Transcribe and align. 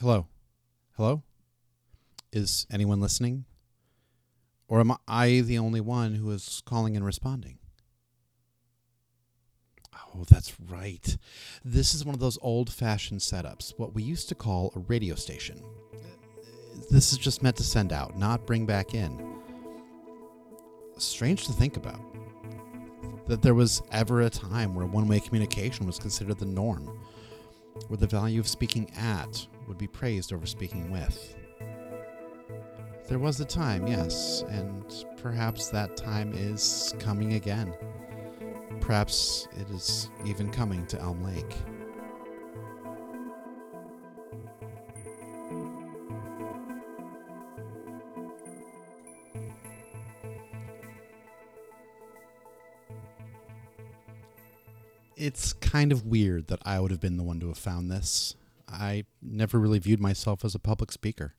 Hello? 0.00 0.28
Hello? 0.96 1.22
Is 2.32 2.66
anyone 2.72 3.02
listening? 3.02 3.44
Or 4.66 4.80
am 4.80 4.94
I 5.06 5.42
the 5.42 5.58
only 5.58 5.82
one 5.82 6.14
who 6.14 6.30
is 6.30 6.62
calling 6.64 6.96
and 6.96 7.04
responding? 7.04 7.58
Oh, 9.94 10.24
that's 10.26 10.58
right. 10.70 11.18
This 11.62 11.92
is 11.92 12.02
one 12.02 12.14
of 12.14 12.20
those 12.20 12.38
old 12.40 12.72
fashioned 12.72 13.20
setups, 13.20 13.74
what 13.76 13.94
we 13.94 14.02
used 14.02 14.30
to 14.30 14.34
call 14.34 14.72
a 14.74 14.78
radio 14.78 15.16
station. 15.16 15.62
This 16.90 17.12
is 17.12 17.18
just 17.18 17.42
meant 17.42 17.56
to 17.56 17.62
send 17.62 17.92
out, 17.92 18.16
not 18.16 18.46
bring 18.46 18.64
back 18.64 18.94
in. 18.94 19.38
Strange 20.96 21.44
to 21.44 21.52
think 21.52 21.76
about. 21.76 22.00
That 23.26 23.42
there 23.42 23.52
was 23.52 23.82
ever 23.92 24.22
a 24.22 24.30
time 24.30 24.74
where 24.74 24.86
one 24.86 25.08
way 25.08 25.20
communication 25.20 25.84
was 25.84 25.98
considered 25.98 26.38
the 26.38 26.46
norm, 26.46 26.98
where 27.88 27.98
the 27.98 28.06
value 28.06 28.40
of 28.40 28.48
speaking 28.48 28.90
at 28.96 29.46
would 29.70 29.78
be 29.78 29.86
praised 29.86 30.32
over 30.32 30.46
speaking 30.46 30.90
with. 30.90 31.36
There 33.06 33.20
was 33.20 33.38
a 33.38 33.44
time, 33.44 33.86
yes, 33.86 34.42
and 34.48 34.84
perhaps 35.22 35.68
that 35.68 35.96
time 35.96 36.32
is 36.34 36.92
coming 36.98 37.34
again. 37.34 37.72
Perhaps 38.80 39.46
it 39.60 39.70
is 39.70 40.10
even 40.26 40.50
coming 40.50 40.86
to 40.88 41.00
Elm 41.00 41.22
Lake. 41.22 41.54
It's 55.16 55.52
kind 55.52 55.92
of 55.92 56.06
weird 56.06 56.48
that 56.48 56.58
I 56.64 56.80
would 56.80 56.90
have 56.90 57.00
been 57.00 57.18
the 57.18 57.22
one 57.22 57.38
to 57.38 57.48
have 57.48 57.58
found 57.58 57.88
this. 57.88 58.34
I 58.70 59.04
never 59.20 59.58
really 59.58 59.78
viewed 59.78 60.00
myself 60.00 60.44
as 60.44 60.54
a 60.54 60.60
public 60.60 60.92
speaker. 60.92 61.34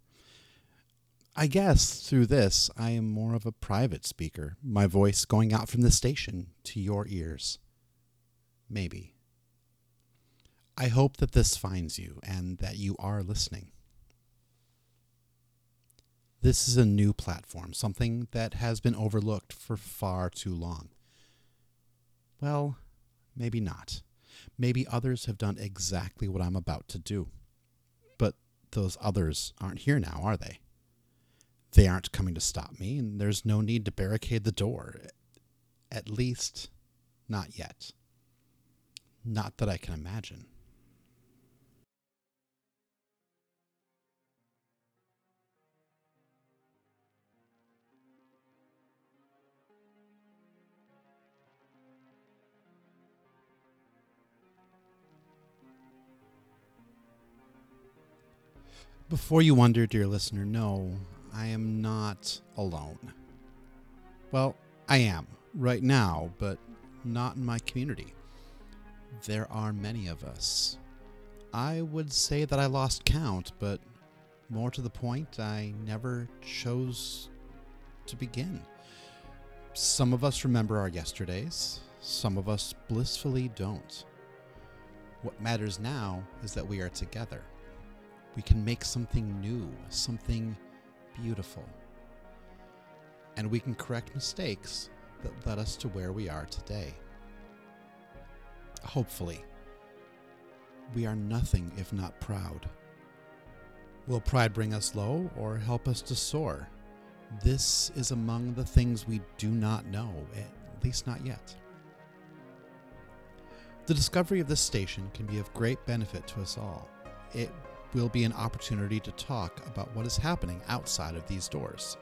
I 1.36 1.48
guess 1.48 2.02
through 2.02 2.26
this, 2.26 2.70
I 2.78 2.92
am 2.92 3.10
more 3.10 3.36
of 3.36 3.46
a 3.46 3.54
private 3.54 4.06
speaker, 4.06 4.58
my 4.62 4.86
voice 4.86 5.24
going 5.24 5.54
out 5.54 5.70
from 5.70 5.82
the 5.82 5.92
station 5.92 6.48
to 6.66 6.80
your 6.80 7.08
ears. 7.08 7.58
Maybe. 8.70 9.16
I 10.78 10.88
hope 10.88 11.18
that 11.18 11.32
this 11.32 11.56
finds 11.56 11.98
you 11.98 12.20
and 12.24 12.58
that 12.58 12.78
you 12.78 12.96
are 13.00 13.24
listening. 13.24 13.72
This 16.42 16.68
is 16.68 16.76
a 16.76 16.86
new 16.86 17.14
platform, 17.14 17.74
something 17.74 18.28
that 18.32 18.56
has 18.56 18.80
been 18.80 18.96
overlooked 18.96 19.54
for 19.54 19.78
far 19.78 20.30
too 20.30 20.54
long. 20.54 20.90
Well, 22.42 22.78
maybe 23.36 23.60
not. 23.60 24.02
Maybe 24.58 24.88
others 24.88 25.26
have 25.26 25.38
done 25.38 25.58
exactly 25.58 26.28
what 26.28 26.42
I'm 26.42 26.56
about 26.56 26.88
to 26.90 27.00
do. 27.00 27.28
But 28.18 28.36
those 28.72 28.98
others 29.02 29.54
aren't 29.60 29.80
here 29.80 30.00
now, 30.00 30.22
are 30.24 30.38
they? 30.38 30.60
They 31.74 31.88
aren't 31.88 32.12
coming 32.12 32.34
to 32.36 32.42
stop 32.42 32.80
me, 32.80 32.98
and 32.98 33.20
there's 33.20 33.46
no 33.46 33.62
need 33.62 33.86
to 33.86 33.92
barricade 33.92 34.44
the 34.44 34.52
door. 34.52 34.96
At 35.92 36.10
least, 36.10 36.70
not 37.30 37.58
yet. 37.58 37.92
Not 39.24 39.58
that 39.58 39.70
I 39.70 39.78
can 39.78 39.94
imagine. 39.94 40.48
Before 59.12 59.42
you 59.42 59.54
wonder, 59.56 59.86
dear 59.86 60.08
listener, 60.08 60.46
no, 60.46 60.90
I 61.34 61.48
am 61.48 61.82
not 61.82 62.40
alone. 62.56 63.12
Well, 64.32 64.56
I 64.88 65.00
am 65.00 65.28
right 65.54 65.84
now, 65.84 66.32
but 66.38 66.58
not 67.04 67.36
in 67.36 67.44
my 67.44 67.60
community. 67.60 68.14
There 69.26 69.52
are 69.52 69.74
many 69.74 70.08
of 70.08 70.24
us. 70.24 70.78
I 71.54 71.82
would 71.82 72.14
say 72.14 72.46
that 72.46 72.58
I 72.58 72.68
lost 72.68 73.04
count, 73.04 73.52
but 73.60 73.82
more 74.50 74.72
to 74.72 74.82
the 74.82 74.90
point, 74.90 75.42
I 75.42 75.74
never 75.86 76.30
chose 76.42 77.28
to 78.06 78.16
begin. 78.16 78.62
Some 79.74 80.14
of 80.14 80.24
us 80.24 80.46
remember 80.46 80.80
our 80.80 80.88
yesterdays, 80.88 81.82
some 82.00 82.38
of 82.38 82.48
us 82.48 82.74
blissfully 82.88 83.50
don't. 83.56 84.06
What 85.22 85.42
matters 85.42 85.82
now 85.82 86.24
is 86.46 86.54
that 86.54 86.66
we 86.66 86.80
are 86.80 86.88
together. 86.88 87.42
We 88.36 88.42
can 88.42 88.64
make 88.64 88.86
something 88.86 89.40
new, 89.42 89.70
something 89.90 90.56
beautiful. 91.22 91.66
And 93.38 93.50
we 93.50 93.60
can 93.60 93.76
correct 93.76 94.16
mistakes 94.16 94.90
that 95.22 95.46
led 95.46 95.60
us 95.60 95.76
to 95.78 95.88
where 95.90 96.12
we 96.12 96.30
are 96.30 96.46
today. 96.46 96.94
Hopefully, 98.84 99.44
we 100.96 101.06
are 101.06 101.16
nothing 101.16 101.72
if 101.78 101.94
not 101.94 102.20
proud. 102.20 102.70
Will 104.08 104.22
pride 104.22 104.54
bring 104.54 104.74
us 104.74 104.96
low 104.96 105.30
or 105.38 105.58
help 105.58 105.88
us 105.88 106.02
to 106.04 106.16
soar? 106.16 106.68
This 107.44 107.92
is 107.96 108.12
among 108.12 108.54
the 108.54 108.66
things 108.66 109.08
we 109.08 109.22
do 109.38 109.50
not 109.50 109.86
know, 109.86 110.12
at 110.36 110.84
least 110.84 111.08
not 111.08 111.26
yet. 111.26 111.56
The 113.86 113.94
discovery 113.94 114.40
of 114.40 114.48
this 114.48 114.60
station 114.60 115.10
can 115.14 115.26
be 115.26 115.40
of 115.40 115.54
great 115.54 115.84
benefit 115.86 116.28
to 116.28 116.42
us 116.42 116.58
all. 116.58 116.90
It 117.34 117.52
will 117.94 118.10
be 118.10 118.24
an 118.24 118.34
opportunity 118.34 119.00
to 119.00 119.12
talk 119.12 119.66
about 119.68 119.94
what 119.96 120.06
is 120.06 120.18
happening 120.18 120.62
outside 120.68 121.16
of 121.16 121.28
these 121.28 121.48
doors. 121.48 121.98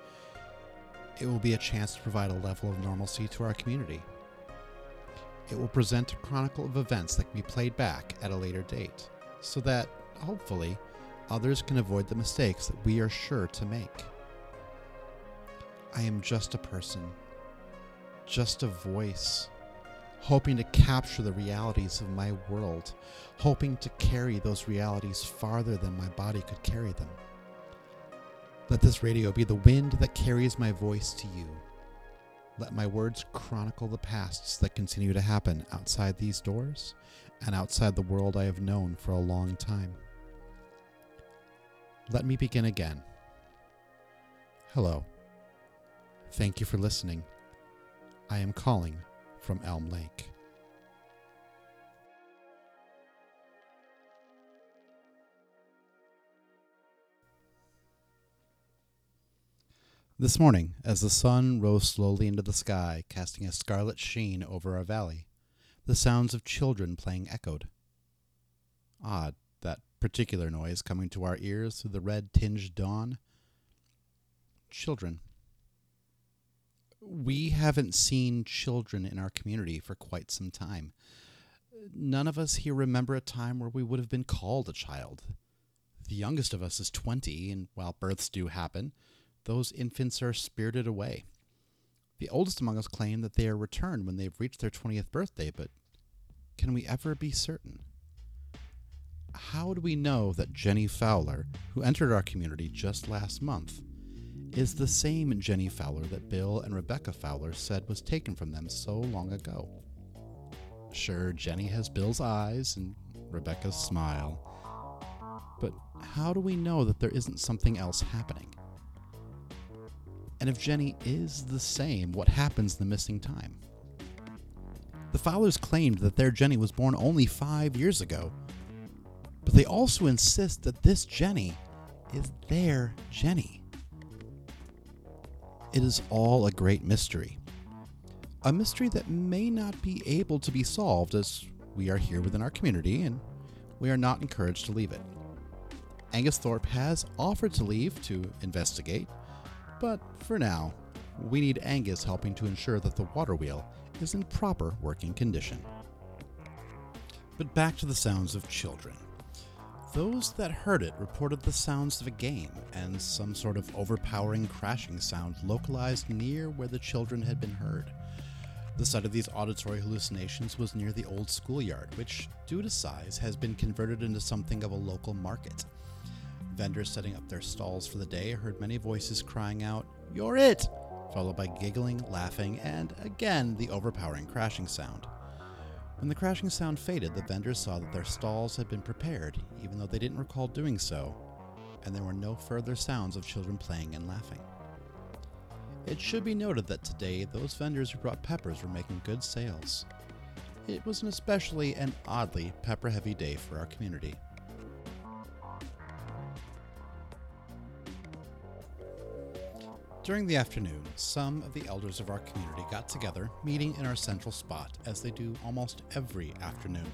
It 1.20 1.26
will 1.26 1.40
be 1.40 1.54
a 1.54 1.58
chance 1.58 1.96
to 1.96 2.02
provide 2.02 2.32
a 2.32 2.36
level 2.36 2.70
of 2.70 2.84
normalcy 2.84 3.28
to 3.30 3.44
our 3.44 3.54
community. 3.54 4.02
It 5.50 5.58
will 5.58 5.68
present 5.68 6.14
a 6.14 6.18
chronicle 6.18 6.66
of 6.66 6.78
events 6.78 7.16
that 7.16 7.26
can 7.26 7.42
be 7.42 7.48
played 7.48 7.76
back 7.76 8.16
at 8.22 8.32
a 8.32 8.36
later 8.36 8.62
date, 8.64 9.10
so 9.42 9.60
that, 9.62 9.90
hopefully, 10.20 10.78
others 11.30 11.62
can 11.62 11.78
avoid 11.78 12.08
the 12.08 12.16
mistakes 12.16 12.68
that 12.68 12.86
we 12.86 13.00
are 13.00 13.10
sure 13.10 13.48
to 13.48 13.66
make. 13.66 14.04
I 15.96 16.04
am 16.04 16.22
just 16.22 16.54
a 16.54 16.60
person, 16.60 17.02
just 18.26 18.62
a 18.62 18.68
voice 18.68 19.50
hoping 20.22 20.58
to 20.58 20.64
capture 20.66 21.22
the 21.22 21.32
realities 21.32 22.02
of 22.02 22.10
my 22.10 22.34
world, 22.50 22.94
hoping 23.38 23.78
to 23.78 23.90
carry 23.98 24.40
those 24.40 24.68
realities 24.68 25.24
farther 25.24 25.78
than 25.78 25.98
my 25.98 26.08
body 26.10 26.42
could 26.42 26.62
carry 26.64 26.92
them. 26.94 27.10
Let 28.70 28.82
this 28.82 29.02
radio 29.02 29.32
be 29.32 29.44
the 29.44 29.56
wind 29.56 29.94
that 29.94 30.14
carries 30.14 30.60
my 30.60 30.72
voice 30.72 31.14
to 31.14 31.28
you. 31.36 31.48
Let 32.60 32.76
my 32.76 32.86
words 32.86 33.26
chronicle 33.34 33.88
the 33.88 33.98
pasts 33.98 34.58
that 34.58 34.76
continue 34.76 35.14
to 35.14 35.22
happen 35.22 35.66
outside 35.72 36.18
these 36.18 36.42
doors 36.42 36.94
and 37.46 37.56
outside 37.56 37.96
the 37.96 38.02
world 38.02 38.36
I 38.36 38.44
have 38.44 38.62
known 38.62 38.96
for 39.00 39.14
a 39.14 39.20
long 39.20 39.56
time. 39.56 39.96
Let 42.12 42.26
me 42.26 42.36
begin 42.36 42.66
again. 42.66 43.02
Hello. 44.74 45.06
Thank 46.34 46.60
you 46.60 46.66
for 46.66 46.78
listening. 46.78 47.24
I 48.30 48.40
am 48.40 48.54
calling 48.54 48.98
from 49.50 49.60
Elm 49.66 49.90
Lake. 49.90 50.30
This 60.20 60.40
morning, 60.40 60.76
as 60.86 61.02
the 61.02 61.10
sun 61.10 61.60
rose 61.62 61.90
slowly 61.90 62.28
into 62.28 62.44
the 62.44 62.54
sky, 62.54 63.04
casting 63.10 63.48
a 63.48 63.52
scarlet 63.52 63.98
sheen 64.00 64.44
over 64.44 64.78
our 64.78 64.84
valley, 64.84 65.26
the 65.88 65.96
sounds 65.96 66.36
of 66.36 66.44
children 66.44 66.96
playing 66.96 67.28
echoed. 67.28 67.68
Odd, 69.04 69.34
that 69.62 69.80
particular 70.00 70.52
noise 70.52 70.84
coming 70.84 71.10
to 71.10 71.24
our 71.24 71.40
ears 71.42 71.82
through 71.82 71.94
the 71.94 72.02
red 72.02 72.34
tinged 72.34 72.76
dawn. 72.76 73.18
Children 74.70 75.22
we 77.10 77.50
haven't 77.50 77.96
seen 77.96 78.44
children 78.44 79.06
in 79.06 79.18
our 79.18 79.32
community 79.32 79.80
for 79.80 79.96
quite 79.96 80.30
some 80.30 80.52
time. 80.52 80.94
None 81.94 82.28
of 82.28 82.38
us 82.38 82.56
here 82.56 82.74
remember 82.76 83.16
a 83.16 83.22
time 83.22 83.60
where 83.60 83.70
we 83.70 83.82
would 83.82 84.00
have 84.00 84.10
been 84.10 84.24
called 84.24 84.70
a 84.70 84.74
child. 84.74 85.24
The 86.08 86.16
youngest 86.16 86.54
of 86.54 86.62
us 86.62 86.80
is 86.80 86.92
20, 86.92 87.52
and 87.52 87.68
while 87.74 87.96
births 88.00 88.30
do 88.30 88.48
happen, 88.48 88.94
those 89.46 89.72
infants 89.72 90.22
are 90.22 90.34
spirited 90.34 90.86
away. 90.86 91.26
The 92.20 92.30
oldest 92.30 92.62
among 92.62 92.78
us 92.78 92.88
claim 92.88 93.22
that 93.22 93.36
they 93.36 93.48
are 93.48 93.58
returned 93.58 94.06
when 94.06 94.18
they've 94.18 94.40
reached 94.40 94.62
their 94.62 94.70
20th 94.70 95.10
birthday, 95.12 95.52
but 95.56 95.70
can 96.58 96.74
we 96.74 96.86
ever 96.86 97.16
be 97.16 97.32
certain? 97.32 97.80
How 99.34 99.74
do 99.74 99.82
we 99.82 99.96
know 99.96 100.34
that 100.34 100.54
Jenny 100.54 100.86
Fowler, 100.86 101.48
who 101.74 101.82
entered 101.82 102.12
our 102.12 102.24
community 102.24 102.68
just 102.70 103.08
last 103.08 103.42
month, 103.42 103.82
is 104.54 104.74
the 104.76 104.88
same 104.88 105.40
Jenny 105.40 105.70
Fowler 105.70 106.06
that 106.08 106.30
Bill 106.30 106.62
and 106.62 106.76
Rebecca 106.76 107.12
Fowler 107.14 107.54
said 107.54 107.88
was 107.88 108.02
taken 108.02 108.36
from 108.36 108.52
them 108.52 108.70
so 108.70 108.94
long 108.94 109.34
ago. 109.34 109.68
Sure, 110.92 111.34
Jenny 111.34 111.68
has 111.68 111.90
Bill's 111.90 112.20
eyes 112.20 112.78
and 112.78 112.96
Rebecca's 113.30 113.76
smile. 113.76 114.40
But 115.60 115.74
how 116.02 116.34
do 116.34 116.40
we 116.40 116.56
know 116.56 116.84
that 116.84 117.00
there 117.00 117.10
isn't 117.10 117.40
something 117.40 117.78
else 117.78 118.02
happening? 118.02 118.54
And 120.40 120.50
if 120.50 120.60
Jenny 120.60 120.96
is 121.06 121.44
the 121.44 121.60
same, 121.60 122.12
what 122.14 122.28
happens 122.28 122.76
the 122.76 122.86
missing 122.86 123.20
time? 123.20 123.56
The 125.12 125.18
Fowlers 125.18 125.58
claimed 125.58 125.98
that 126.00 126.16
their 126.16 126.32
Jenny 126.32 126.56
was 126.56 126.72
born 126.72 126.96
only 126.98 127.26
five 127.26 127.76
years 127.76 128.02
ago, 128.02 128.32
but 129.44 129.54
they 129.54 129.66
also 129.66 130.06
insist 130.06 130.64
that 130.64 130.82
this 130.84 131.06
Jenny 131.06 131.54
is 132.14 132.32
their 132.48 132.94
Jenny. 133.10 133.59
It 135.72 135.84
is 135.84 136.02
all 136.10 136.48
a 136.48 136.52
great 136.52 136.84
mystery. 136.84 137.38
A 138.44 138.52
mystery 138.52 138.90
that 138.90 139.08
may 139.08 139.52
not 139.52 139.80
be 139.84 140.02
able 140.06 140.40
to 140.40 140.52
be 140.52 140.64
solved 140.64 141.14
as 141.14 141.46
we 141.76 141.92
are 141.92 141.98
here 141.98 142.22
within 142.22 142.42
our 142.42 142.50
community 142.50 143.04
and 143.04 143.20
we 143.80 143.92
are 143.92 143.98
not 143.98 144.22
encouraged 144.22 144.66
to 144.66 144.72
leave 144.72 144.92
it. 144.92 145.02
Angus 146.12 146.40
Thorpe 146.40 146.66
has 146.66 147.06
offered 147.20 147.54
to 147.54 147.64
leave 147.64 148.02
to 148.04 148.24
investigate, 148.42 149.08
but 149.80 150.00
for 150.20 150.40
now, 150.40 150.74
we 151.30 151.40
need 151.40 151.60
Angus 151.62 152.04
helping 152.04 152.34
to 152.36 152.48
ensure 152.48 152.80
that 152.80 152.96
the 152.96 153.08
water 153.14 153.36
wheel 153.36 153.68
is 154.02 154.16
in 154.16 154.24
proper 154.24 154.76
working 154.82 155.14
condition. 155.14 155.64
But 157.38 157.54
back 157.54 157.78
to 157.78 157.86
the 157.86 157.94
sounds 157.94 158.34
of 158.34 158.50
children. 158.50 158.96
Those 159.92 160.34
that 160.34 160.52
heard 160.52 160.84
it 160.84 160.94
reported 161.00 161.42
the 161.42 161.52
sounds 161.52 162.00
of 162.00 162.06
a 162.06 162.12
game 162.12 162.52
and 162.74 163.02
some 163.02 163.34
sort 163.34 163.58
of 163.58 163.76
overpowering 163.76 164.48
crashing 164.48 165.00
sound 165.00 165.36
localized 165.44 166.10
near 166.10 166.52
where 166.52 166.68
the 166.68 166.78
children 166.78 167.24
had 167.24 167.42
been 167.42 167.52
heard. 167.52 167.92
The 168.78 168.86
site 168.86 169.06
of 169.06 169.12
these 169.12 169.28
auditory 169.34 169.82
hallucinations 169.82 170.60
was 170.60 170.76
near 170.76 170.92
the 170.92 171.06
old 171.06 171.28
schoolyard, 171.30 171.90
which, 171.96 172.30
due 172.46 172.62
to 172.62 172.70
size, 172.70 173.18
has 173.18 173.36
been 173.36 173.56
converted 173.56 174.04
into 174.04 174.22
something 174.22 174.64
of 174.64 174.72
a 174.72 174.76
local 174.76 175.16
market. 175.16 175.66
Vendors 176.54 176.92
setting 176.92 177.16
up 177.16 177.28
their 177.28 177.42
stalls 177.42 177.88
for 177.88 177.98
the 177.98 178.06
day 178.06 178.32
heard 178.34 178.62
many 178.62 178.78
voices 178.78 179.24
crying 179.24 179.64
out, 179.64 179.88
You're 180.14 180.38
it! 180.38 180.70
followed 181.16 181.36
by 181.36 181.48
giggling, 181.48 181.98
laughing, 182.10 182.60
and 182.60 182.94
again 183.04 183.58
the 183.58 183.72
overpowering 183.72 184.28
crashing 184.28 184.68
sound. 184.68 185.08
When 186.00 186.08
the 186.08 186.16
crashing 186.16 186.50
sound 186.50 186.80
faded, 186.80 187.14
the 187.14 187.24
vendors 187.24 187.60
saw 187.60 187.78
that 187.78 187.92
their 187.92 188.06
stalls 188.06 188.56
had 188.56 188.70
been 188.70 188.82
prepared, 188.82 189.38
even 189.62 189.78
though 189.78 189.86
they 189.86 190.00
didn't 190.00 190.18
recall 190.18 190.48
doing 190.48 190.80
so, 190.80 191.14
and 191.84 191.94
there 191.94 192.04
were 192.04 192.14
no 192.14 192.36
further 192.36 192.74
sounds 192.74 193.18
of 193.18 193.26
children 193.26 193.58
playing 193.58 193.96
and 193.96 194.08
laughing. 194.08 194.40
It 195.86 196.00
should 196.00 196.24
be 196.24 196.34
noted 196.34 196.68
that 196.68 196.86
today 196.86 197.26
those 197.26 197.54
vendors 197.54 197.92
who 197.92 198.00
brought 198.00 198.24
peppers 198.24 198.64
were 198.64 198.70
making 198.70 199.02
good 199.04 199.22
sales. 199.22 199.86
It 200.70 200.86
was 200.86 201.02
an 201.02 201.10
especially 201.10 201.76
and 201.76 201.92
oddly 202.08 202.54
pepper 202.62 202.90
heavy 202.90 203.14
day 203.14 203.36
for 203.36 203.58
our 203.58 203.66
community. 203.66 204.16
During 210.10 210.26
the 210.26 210.38
afternoon, 210.38 210.82
some 210.96 211.44
of 211.44 211.54
the 211.54 211.68
elders 211.68 212.00
of 212.00 212.10
our 212.10 212.18
community 212.18 212.64
got 212.72 212.90
together, 212.90 213.30
meeting 213.44 213.76
in 213.76 213.86
our 213.86 213.96
central 213.96 214.32
spot, 214.32 214.76
as 214.88 215.04
they 215.04 215.12
do 215.12 215.36
almost 215.46 215.84
every 215.94 216.34
afternoon. 216.42 216.92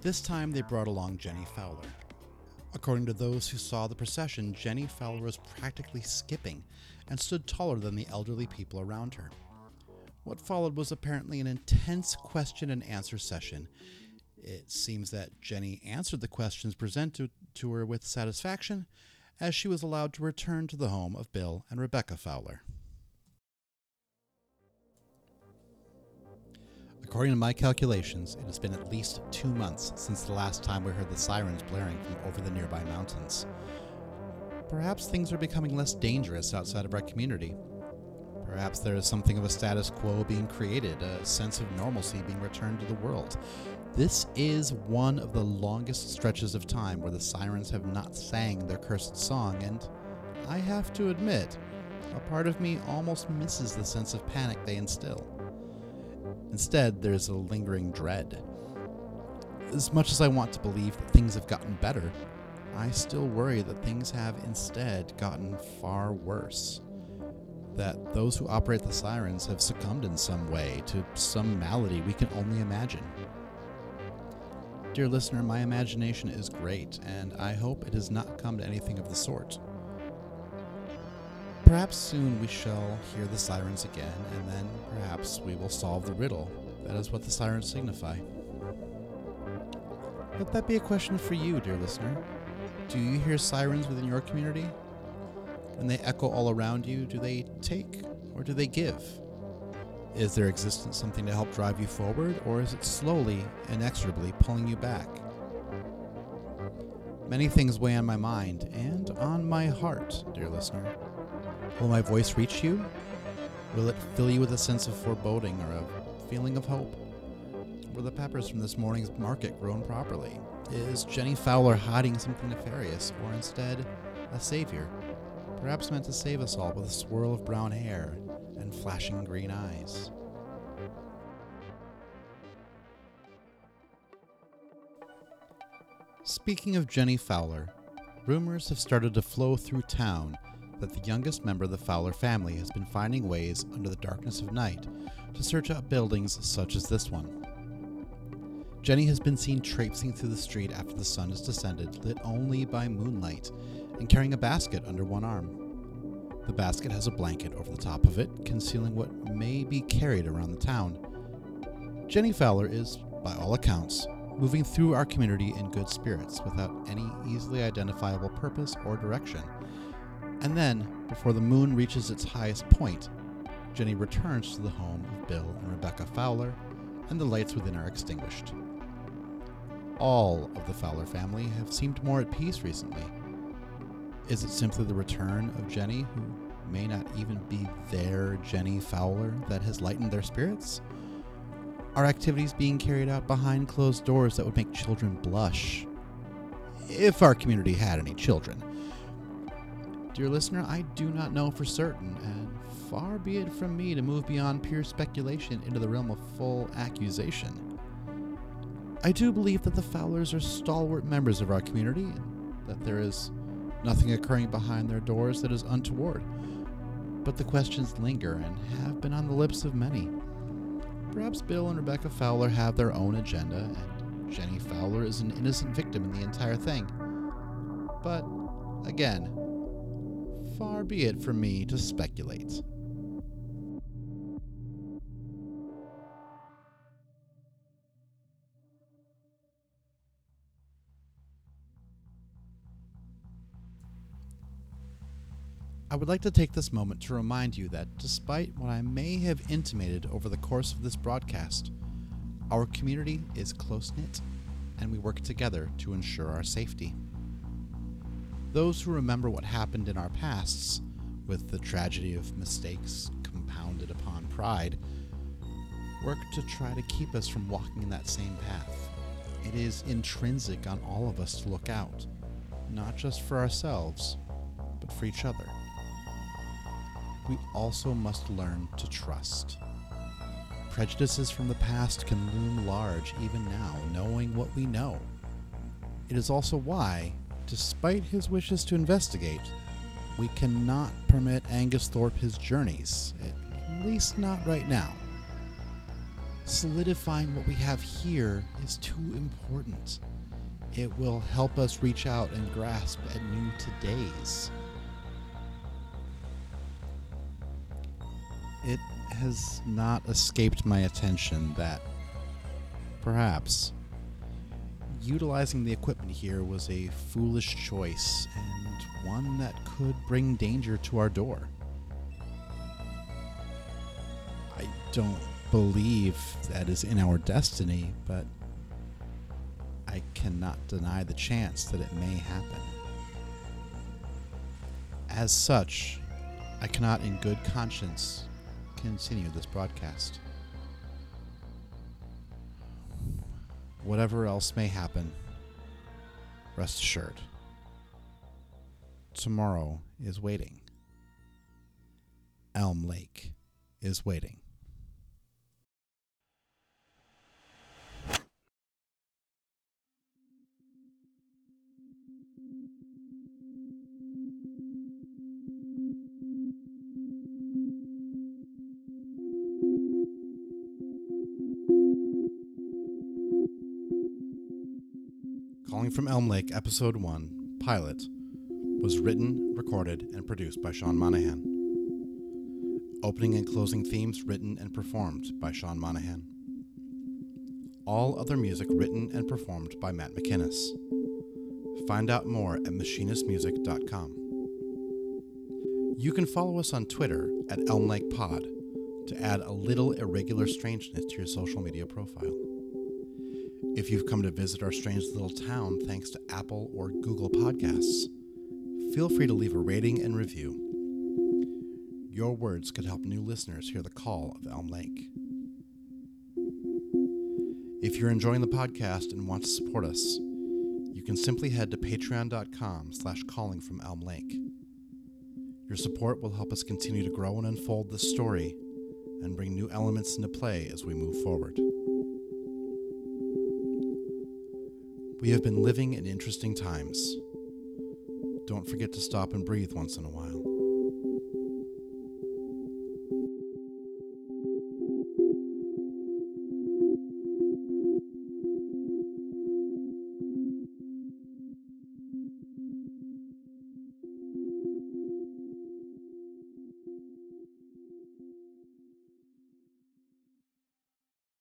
This 0.00 0.22
time 0.22 0.50
they 0.50 0.62
brought 0.62 0.86
along 0.86 1.18
Jenny 1.18 1.46
Fowler. 1.54 1.84
According 2.72 3.04
to 3.04 3.12
those 3.12 3.46
who 3.46 3.58
saw 3.58 3.86
the 3.86 3.94
procession, 3.94 4.54
Jenny 4.54 4.86
Fowler 4.86 5.20
was 5.20 5.36
practically 5.58 6.00
skipping 6.00 6.64
and 7.08 7.20
stood 7.20 7.46
taller 7.46 7.76
than 7.76 7.94
the 7.94 8.08
elderly 8.10 8.46
people 8.46 8.80
around 8.80 9.12
her. 9.12 9.28
What 10.24 10.40
followed 10.40 10.76
was 10.76 10.90
apparently 10.90 11.40
an 11.40 11.46
intense 11.46 12.16
question 12.16 12.70
and 12.70 12.82
answer 12.84 13.18
session. 13.18 13.68
It 14.38 14.72
seems 14.72 15.10
that 15.10 15.42
Jenny 15.42 15.82
answered 15.84 16.22
the 16.22 16.26
questions 16.26 16.74
presented 16.74 17.28
to 17.56 17.70
her 17.74 17.84
with 17.84 18.02
satisfaction 18.02 18.86
as 19.40 19.54
she 19.54 19.68
was 19.68 19.82
allowed 19.82 20.12
to 20.14 20.22
return 20.22 20.66
to 20.66 20.76
the 20.76 20.88
home 20.88 21.14
of 21.16 21.32
Bill 21.32 21.64
and 21.70 21.80
Rebecca 21.80 22.16
Fowler. 22.16 22.62
According 27.04 27.32
to 27.32 27.36
my 27.36 27.54
calculations, 27.54 28.36
it 28.38 28.44
has 28.44 28.58
been 28.58 28.74
at 28.74 28.90
least 28.90 29.22
two 29.30 29.48
months 29.48 29.92
since 29.96 30.22
the 30.22 30.32
last 30.32 30.62
time 30.62 30.84
we 30.84 30.92
heard 30.92 31.10
the 31.10 31.16
sirens 31.16 31.62
blaring 31.70 31.98
from 32.02 32.16
over 32.26 32.40
the 32.42 32.50
nearby 32.50 32.84
mountains. 32.84 33.46
Perhaps 34.68 35.06
things 35.06 35.32
are 35.32 35.38
becoming 35.38 35.74
less 35.74 35.94
dangerous 35.94 36.52
outside 36.52 36.84
of 36.84 36.92
our 36.92 37.00
community. 37.00 37.56
Perhaps 38.48 38.80
there 38.80 38.96
is 38.96 39.06
something 39.06 39.38
of 39.38 39.44
a 39.44 39.48
status 39.48 39.90
quo 39.90 40.24
being 40.24 40.46
created, 40.46 41.00
a 41.02 41.24
sense 41.24 41.60
of 41.60 41.70
normalcy 41.72 42.22
being 42.26 42.40
returned 42.40 42.80
to 42.80 42.86
the 42.86 42.94
world, 42.94 43.36
this 43.98 44.26
is 44.36 44.72
one 44.72 45.18
of 45.18 45.32
the 45.32 45.42
longest 45.42 46.12
stretches 46.12 46.54
of 46.54 46.68
time 46.68 47.00
where 47.00 47.10
the 47.10 47.18
sirens 47.18 47.68
have 47.70 47.84
not 47.84 48.14
sang 48.14 48.64
their 48.64 48.78
cursed 48.78 49.16
song, 49.16 49.60
and 49.64 49.88
I 50.48 50.58
have 50.58 50.92
to 50.92 51.10
admit, 51.10 51.58
a 52.14 52.20
part 52.20 52.46
of 52.46 52.60
me 52.60 52.78
almost 52.86 53.28
misses 53.28 53.74
the 53.74 53.84
sense 53.84 54.14
of 54.14 54.24
panic 54.28 54.64
they 54.64 54.76
instill. 54.76 55.26
Instead, 56.52 57.02
there's 57.02 57.28
a 57.28 57.34
lingering 57.34 57.90
dread. 57.90 58.40
As 59.72 59.92
much 59.92 60.12
as 60.12 60.20
I 60.20 60.28
want 60.28 60.52
to 60.52 60.60
believe 60.60 60.96
that 60.96 61.10
things 61.10 61.34
have 61.34 61.48
gotten 61.48 61.76
better, 61.80 62.12
I 62.76 62.92
still 62.92 63.26
worry 63.26 63.62
that 63.62 63.84
things 63.84 64.12
have 64.12 64.36
instead 64.44 65.12
gotten 65.16 65.58
far 65.80 66.12
worse. 66.12 66.82
That 67.78 68.12
those 68.12 68.36
who 68.36 68.48
operate 68.48 68.82
the 68.82 68.92
sirens 68.92 69.46
have 69.46 69.60
succumbed 69.60 70.04
in 70.04 70.16
some 70.16 70.50
way 70.50 70.82
to 70.86 71.04
some 71.14 71.60
malady 71.60 72.00
we 72.00 72.12
can 72.12 72.28
only 72.34 72.60
imagine. 72.60 73.04
Dear 74.94 75.06
listener, 75.06 75.44
my 75.44 75.60
imagination 75.60 76.28
is 76.28 76.48
great, 76.48 76.98
and 77.06 77.32
I 77.38 77.52
hope 77.52 77.86
it 77.86 77.94
has 77.94 78.10
not 78.10 78.36
come 78.36 78.58
to 78.58 78.64
anything 78.64 78.98
of 78.98 79.08
the 79.08 79.14
sort. 79.14 79.60
Perhaps 81.66 81.96
soon 81.96 82.40
we 82.40 82.48
shall 82.48 82.98
hear 83.14 83.26
the 83.26 83.38
sirens 83.38 83.84
again, 83.84 84.24
and 84.32 84.48
then 84.48 84.68
perhaps 84.90 85.38
we 85.38 85.54
will 85.54 85.68
solve 85.68 86.04
the 86.04 86.14
riddle. 86.14 86.50
That 86.84 86.96
is 86.96 87.12
what 87.12 87.22
the 87.22 87.30
sirens 87.30 87.70
signify. 87.70 88.16
Let 90.36 90.52
that 90.52 90.66
be 90.66 90.74
a 90.74 90.80
question 90.80 91.16
for 91.16 91.34
you, 91.34 91.60
dear 91.60 91.76
listener. 91.76 92.16
Do 92.88 92.98
you 92.98 93.20
hear 93.20 93.38
sirens 93.38 93.86
within 93.86 94.04
your 94.04 94.22
community? 94.22 94.66
When 95.78 95.86
they 95.86 95.98
echo 95.98 96.28
all 96.28 96.50
around 96.50 96.86
you, 96.86 97.06
do 97.06 97.20
they 97.20 97.46
take 97.62 98.02
or 98.34 98.42
do 98.42 98.52
they 98.52 98.66
give? 98.66 99.00
Is 100.16 100.34
their 100.34 100.48
existence 100.48 100.96
something 100.96 101.24
to 101.26 101.32
help 101.32 101.54
drive 101.54 101.78
you 101.78 101.86
forward, 101.86 102.40
or 102.44 102.60
is 102.60 102.72
it 102.72 102.84
slowly, 102.84 103.44
inexorably 103.68 104.32
pulling 104.40 104.66
you 104.66 104.74
back? 104.74 105.08
Many 107.28 107.46
things 107.46 107.78
weigh 107.78 107.94
on 107.94 108.04
my 108.06 108.16
mind 108.16 108.68
and 108.74 109.10
on 109.18 109.48
my 109.48 109.66
heart, 109.66 110.24
dear 110.34 110.48
listener. 110.48 110.84
Will 111.80 111.86
my 111.86 112.02
voice 112.02 112.36
reach 112.36 112.64
you? 112.64 112.84
Will 113.76 113.88
it 113.88 113.96
fill 114.16 114.30
you 114.30 114.40
with 114.40 114.52
a 114.52 114.58
sense 114.58 114.88
of 114.88 114.96
foreboding 114.96 115.56
or 115.60 115.74
a 115.74 116.28
feeling 116.28 116.56
of 116.56 116.64
hope? 116.64 116.92
Were 117.94 118.02
the 118.02 118.10
peppers 118.10 118.48
from 118.48 118.58
this 118.58 118.76
morning's 118.76 119.16
market 119.16 119.60
grown 119.60 119.82
properly? 119.82 120.40
Is 120.72 121.04
Jenny 121.04 121.36
Fowler 121.36 121.76
hiding 121.76 122.18
something 122.18 122.48
nefarious, 122.48 123.12
or 123.24 123.32
instead, 123.32 123.86
a 124.32 124.40
savior? 124.40 124.88
Perhaps 125.60 125.90
meant 125.90 126.04
to 126.04 126.12
save 126.12 126.40
us 126.40 126.56
all 126.56 126.72
with 126.72 126.86
a 126.86 126.92
swirl 126.92 127.34
of 127.34 127.44
brown 127.44 127.70
hair 127.70 128.18
and 128.56 128.74
flashing 128.74 129.24
green 129.24 129.50
eyes. 129.50 130.10
Speaking 136.24 136.76
of 136.76 136.88
Jenny 136.88 137.16
Fowler, 137.16 137.68
rumors 138.26 138.68
have 138.68 138.78
started 138.78 139.14
to 139.14 139.22
flow 139.22 139.56
through 139.56 139.82
town 139.82 140.36
that 140.80 140.92
the 140.92 141.06
youngest 141.06 141.44
member 141.44 141.64
of 141.64 141.70
the 141.70 141.78
Fowler 141.78 142.12
family 142.12 142.54
has 142.56 142.70
been 142.70 142.84
finding 142.86 143.26
ways 143.26 143.64
under 143.72 143.88
the 143.88 143.96
darkness 143.96 144.40
of 144.40 144.52
night 144.52 144.86
to 145.34 145.42
search 145.42 145.70
out 145.70 145.88
buildings 145.88 146.38
such 146.46 146.76
as 146.76 146.88
this 146.88 147.10
one. 147.10 147.46
Jenny 148.82 149.06
has 149.06 149.18
been 149.18 149.36
seen 149.36 149.60
traipsing 149.60 150.12
through 150.12 150.28
the 150.28 150.36
street 150.36 150.72
after 150.72 150.94
the 150.94 151.04
sun 151.04 151.30
has 151.30 151.42
descended, 151.42 152.04
lit 152.04 152.18
only 152.24 152.64
by 152.64 152.88
moonlight, 152.88 153.50
and 153.98 154.08
carrying 154.08 154.34
a 154.34 154.38
basket 154.38 154.82
under 154.86 155.04
one 155.04 155.24
arm. 155.24 155.68
The 156.46 156.52
basket 156.52 156.90
has 156.92 157.06
a 157.06 157.10
blanket 157.10 157.52
over 157.54 157.70
the 157.70 157.76
top 157.76 158.04
of 158.04 158.18
it, 158.18 158.30
concealing 158.44 158.94
what 158.94 159.12
may 159.34 159.64
be 159.64 159.82
carried 159.82 160.26
around 160.26 160.52
the 160.52 160.58
town. 160.58 160.98
Jenny 162.06 162.32
Fowler 162.32 162.66
is, 162.66 162.98
by 163.22 163.34
all 163.34 163.54
accounts, 163.54 164.06
moving 164.38 164.64
through 164.64 164.94
our 164.94 165.04
community 165.04 165.52
in 165.58 165.70
good 165.70 165.88
spirits 165.88 166.40
without 166.44 166.72
any 166.88 167.06
easily 167.26 167.62
identifiable 167.62 168.30
purpose 168.30 168.74
or 168.86 168.96
direction. 168.96 169.42
And 170.40 170.56
then, 170.56 170.86
before 171.08 171.32
the 171.32 171.40
moon 171.40 171.74
reaches 171.74 172.10
its 172.10 172.24
highest 172.24 172.68
point, 172.70 173.10
Jenny 173.74 173.94
returns 173.94 174.54
to 174.54 174.62
the 174.62 174.70
home 174.70 175.04
of 175.12 175.28
Bill 175.28 175.54
and 175.60 175.70
Rebecca 175.70 176.06
Fowler, 176.06 176.54
and 177.10 177.20
the 177.20 177.24
lights 177.24 177.54
within 177.54 177.76
are 177.76 177.86
extinguished. 177.86 178.52
All 179.98 180.50
of 180.54 180.66
the 180.66 180.72
Fowler 180.72 181.06
family 181.06 181.44
have 181.58 181.72
seemed 181.72 182.02
more 182.04 182.20
at 182.20 182.30
peace 182.30 182.62
recently, 182.62 183.02
is 184.28 184.44
it 184.44 184.50
simply 184.50 184.84
the 184.84 184.94
return 184.94 185.50
of 185.58 185.68
Jenny, 185.68 186.06
who 186.14 186.22
may 186.70 186.86
not 186.86 187.06
even 187.16 187.38
be 187.48 187.68
their 187.90 188.36
Jenny 188.44 188.80
Fowler, 188.80 189.34
that 189.48 189.62
has 189.62 189.80
lightened 189.80 190.10
their 190.10 190.22
spirits? 190.22 190.80
Are 191.94 192.04
activities 192.04 192.52
being 192.52 192.78
carried 192.78 193.08
out 193.08 193.26
behind 193.26 193.68
closed 193.68 194.04
doors 194.04 194.36
that 194.36 194.44
would 194.46 194.56
make 194.56 194.72
children 194.72 195.16
blush? 195.22 195.86
if 196.88 197.22
our 197.22 197.34
community 197.34 197.72
had 197.72 197.98
any 197.98 198.14
children. 198.14 198.62
Dear 200.14 200.28
listener, 200.28 200.64
I 200.66 200.82
do 200.94 201.08
not 201.10 201.32
know 201.32 201.50
for 201.50 201.64
certain, 201.64 202.16
and 202.24 202.50
far 202.90 203.18
be 203.18 203.36
it 203.38 203.52
from 203.52 203.76
me 203.76 203.94
to 203.94 204.02
move 204.02 204.26
beyond 204.26 204.62
pure 204.62 204.82
speculation 204.82 205.62
into 205.66 205.78
the 205.78 205.88
realm 205.88 206.10
of 206.10 206.18
full 206.36 206.68
accusation. 206.74 207.78
I 209.04 209.12
do 209.12 209.30
believe 209.30 209.62
that 209.62 209.76
the 209.76 209.82
Fowlers 209.82 210.34
are 210.34 210.40
stalwart 210.40 211.04
members 211.04 211.40
of 211.40 211.50
our 211.50 211.60
community, 211.60 212.02
and 212.02 212.54
that 212.66 212.82
there 212.84 212.98
is 212.98 213.30
nothing 213.84 214.12
occurring 214.12 214.50
behind 214.50 214.88
their 214.88 215.00
doors 215.00 215.42
that 215.42 215.52
is 215.52 215.62
untoward. 215.62 216.22
But 217.24 217.36
the 217.36 217.44
questions 217.44 217.98
linger 217.98 218.42
and 218.44 218.56
have 218.80 219.00
been 219.00 219.12
on 219.12 219.26
the 219.26 219.34
lips 219.34 219.64
of 219.64 219.74
many. 219.74 220.08
Perhaps 221.12 221.42
Bill 221.42 221.68
and 221.68 221.76
Rebecca 221.76 222.08
Fowler 222.08 222.48
have 222.48 222.76
their 222.76 222.94
own 222.94 223.16
agenda, 223.16 223.56
and 223.56 224.32
Jenny 224.32 224.58
Fowler 224.58 225.04
is 225.04 225.20
an 225.20 225.30
innocent 225.32 225.74
victim 225.74 226.04
in 226.04 226.12
the 226.12 226.22
entire 226.22 226.56
thing. 226.56 226.86
But, 228.02 228.24
again, 228.86 229.30
far 230.58 230.84
be 230.84 231.04
it 231.04 231.22
from 231.22 231.40
me 231.40 231.64
to 231.66 231.78
speculate. 231.78 232.62
I 245.90 245.96
would 245.96 246.08
like 246.08 246.20
to 246.22 246.30
take 246.30 246.52
this 246.52 246.70
moment 246.70 247.00
to 247.02 247.14
remind 247.14 247.56
you 247.56 247.70
that 247.70 247.88
despite 247.96 248.52
what 248.58 248.68
I 248.68 248.82
may 248.82 249.16
have 249.20 249.40
intimated 249.48 250.06
over 250.12 250.28
the 250.28 250.36
course 250.36 250.74
of 250.74 250.82
this 250.82 250.96
broadcast, 250.96 251.72
our 252.50 252.66
community 252.66 253.22
is 253.34 253.54
close 253.54 253.90
knit 253.96 254.20
and 254.80 254.92
we 254.92 254.98
work 254.98 255.20
together 255.20 255.70
to 255.78 255.94
ensure 255.94 256.28
our 256.28 256.42
safety. 256.42 256.94
Those 258.52 258.82
who 258.82 258.92
remember 258.92 259.30
what 259.30 259.44
happened 259.44 259.88
in 259.88 259.96
our 259.96 260.10
pasts, 260.10 260.82
with 261.26 261.50
the 261.50 261.58
tragedy 261.58 262.14
of 262.16 262.36
mistakes 262.36 263.10
compounded 263.22 263.90
upon 263.90 264.26
pride, 264.26 264.78
work 266.04 266.18
to 266.34 266.42
try 266.42 266.74
to 266.74 266.82
keep 266.82 267.14
us 267.14 267.28
from 267.28 267.48
walking 267.48 267.82
in 267.82 267.88
that 267.88 268.08
same 268.08 268.36
path. 268.46 268.90
It 269.42 269.54
is 269.54 269.84
intrinsic 269.88 270.66
on 270.66 270.80
all 270.86 271.08
of 271.08 271.18
us 271.18 271.40
to 271.40 271.48
look 271.48 271.70
out, 271.70 272.06
not 272.68 272.94
just 272.94 273.22
for 273.22 273.38
ourselves, 273.38 274.18
but 274.80 274.92
for 274.92 275.06
each 275.06 275.24
other 275.24 275.46
we 277.28 277.38
also 277.54 277.94
must 277.94 278.30
learn 278.30 278.68
to 278.76 278.88
trust. 278.88 279.58
Prejudices 280.70 281.30
from 281.30 281.48
the 281.48 281.54
past 281.56 282.06
can 282.06 282.18
loom 282.32 282.66
large 282.66 283.14
even 283.22 283.44
now, 283.46 283.76
knowing 283.92 284.34
what 284.34 284.54
we 284.54 284.66
know. 284.66 284.98
It 286.08 286.16
is 286.16 286.30
also 286.30 286.56
why, 286.56 287.12
despite 287.46 288.04
his 288.04 288.30
wishes 288.30 288.64
to 288.66 288.74
investigate, 288.74 289.40
we 290.18 290.28
cannot 290.28 290.90
permit 291.08 291.42
Angus 291.50 291.88
Thorpe 291.88 292.16
his 292.16 292.38
journeys, 292.38 293.14
at 293.22 293.86
least 293.86 294.18
not 294.18 294.44
right 294.46 294.68
now. 294.68 294.92
Solidifying 296.44 297.34
what 297.36 297.46
we 297.46 297.54
have 297.54 297.80
here 297.82 298.42
is 298.64 298.78
too 298.78 298.94
important. 299.14 300.00
It 300.74 300.96
will 300.98 301.20
help 301.20 301.58
us 301.58 301.82
reach 301.82 302.06
out 302.06 302.30
and 302.32 302.52
grasp 302.52 303.00
at 303.14 303.22
new 303.24 303.50
todays. 303.58 304.50
It 308.68 308.80
has 309.08 309.62
not 309.64 310.06
escaped 310.08 310.66
my 310.66 310.80
attention 310.80 311.54
that 311.56 311.80
perhaps 313.00 313.72
utilizing 315.00 315.64
the 315.64 315.72
equipment 315.72 316.10
here 316.10 316.42
was 316.44 316.68
a 316.68 316.88
foolish 316.88 317.56
choice 317.66 318.28
and 318.36 319.08
one 319.08 319.38
that 319.38 319.54
could 319.64 319.94
bring 320.06 320.36
danger 320.36 320.76
to 320.76 320.98
our 320.98 321.08
door. 321.08 321.48
I 324.58 324.68
don't 324.92 325.16
believe 325.50 326.20
that 326.50 326.68
is 326.68 326.84
in 326.84 326.98
our 326.98 327.16
destiny, 327.16 327.94
but 328.06 328.26
I 329.86 330.02
cannot 330.12 330.58
deny 330.68 331.04
the 331.04 331.14
chance 331.14 331.64
that 331.64 331.80
it 331.80 331.92
may 331.94 332.16
happen. 332.16 332.60
As 335.08 335.32
such, 335.32 336.00
I 336.60 336.66
cannot 336.66 337.00
in 337.00 337.16
good 337.18 337.42
conscience 337.44 338.27
continue 338.82 339.28
this 339.30 339.46
broadcast. 339.46 340.20
Whatever 343.84 344.26
else 344.26 344.54
may 344.56 344.66
happen, 344.66 345.12
rest 346.56 346.80
assured, 346.80 347.20
tomorrow 349.14 349.80
is 350.02 350.20
waiting. 350.20 350.60
Elm 352.54 352.86
Lake 352.86 353.32
is 353.80 354.04
waiting. 354.04 354.40
From 375.98 376.06
Elm 376.06 376.28
Lake, 376.28 376.54
Episode 376.54 376.94
1, 376.94 377.56
Pilot, 377.58 378.04
was 378.80 379.00
written, 379.00 379.52
recorded, 379.56 380.06
and 380.14 380.24
produced 380.24 380.62
by 380.62 380.70
Sean 380.70 380.96
Monaghan. 380.96 381.42
Opening 383.02 383.34
and 383.34 383.44
closing 383.44 383.84
themes 383.84 384.22
written 384.22 384.56
and 384.60 384.72
performed 384.72 385.32
by 385.40 385.50
Sean 385.50 385.76
Monaghan. 385.76 386.22
All 387.84 388.16
other 388.16 388.36
music 388.36 388.68
written 388.70 389.10
and 389.12 389.26
performed 389.26 389.74
by 389.80 389.90
Matt 389.90 390.14
MacInnes. 390.14 390.54
Find 391.88 392.12
out 392.12 392.26
more 392.26 392.54
at 392.54 392.62
machinnesmusic.com. 392.62 394.14
You 395.98 396.12
can 396.12 396.26
follow 396.26 396.60
us 396.60 396.72
on 396.72 396.86
Twitter 396.86 397.28
at 397.50 397.68
Elm 397.68 397.88
Lake 397.88 398.08
Pod 398.10 398.44
to 399.08 399.20
add 399.20 399.40
a 399.40 399.50
little 399.50 399.90
irregular 399.90 400.46
strangeness 400.46 401.06
to 401.06 401.16
your 401.16 401.26
social 401.26 401.60
media 401.60 401.86
profile. 401.86 402.47
If 403.78 403.90
you've 403.90 404.06
come 404.06 404.22
to 404.22 404.32
visit 404.32 404.60
our 404.64 404.72
strange 404.72 405.04
little 405.12 405.30
town 405.30 405.78
thanks 405.86 406.10
to 406.10 406.20
Apple 406.30 406.68
or 406.74 406.88
Google 406.88 407.30
Podcasts, 407.30 408.06
feel 408.92 409.08
free 409.08 409.28
to 409.28 409.32
leave 409.32 409.54
a 409.54 409.58
rating 409.58 410.02
and 410.02 410.16
review. 410.16 410.58
Your 412.10 412.34
words 412.34 412.72
could 412.72 412.86
help 412.86 413.02
new 413.02 413.22
listeners 413.22 413.70
hear 413.70 413.82
the 413.82 413.88
call 413.88 414.36
of 414.36 414.50
Elm 414.50 414.66
Lake. 414.66 415.10
If 417.80 417.98
you're 417.98 418.10
enjoying 418.10 418.40
the 418.40 418.48
podcast 418.48 419.12
and 419.12 419.28
want 419.28 419.44
to 419.44 419.48
support 419.48 419.84
us, 419.84 420.18
you 420.92 421.04
can 421.06 421.16
simply 421.16 421.50
head 421.50 421.70
to 421.70 421.76
patreon.com 421.76 422.92
slash 422.92 423.22
calling 423.28 423.60
from 423.60 423.80
Elm 423.82 424.00
Lake. 424.00 424.40
Your 425.68 425.76
support 425.76 426.20
will 426.20 426.32
help 426.32 426.52
us 426.52 426.64
continue 426.64 427.04
to 427.04 427.14
grow 427.14 427.38
and 427.38 427.46
unfold 427.46 427.92
this 427.92 428.10
story 428.10 428.56
and 429.22 429.36
bring 429.36 429.54
new 429.54 429.70
elements 429.70 430.16
into 430.16 430.26
play 430.26 430.68
as 430.72 430.84
we 430.84 430.94
move 430.94 431.22
forward. 431.22 431.56
We 435.20 435.30
have 435.30 435.42
been 435.42 435.60
living 435.60 435.94
in 435.94 436.06
interesting 436.06 436.54
times. 436.54 437.16
Don't 438.46 438.68
forget 438.68 438.92
to 438.92 439.00
stop 439.00 439.32
and 439.32 439.44
breathe 439.44 439.72
once 439.72 439.96
in 439.96 440.04
a 440.04 440.08
while. 440.08 440.57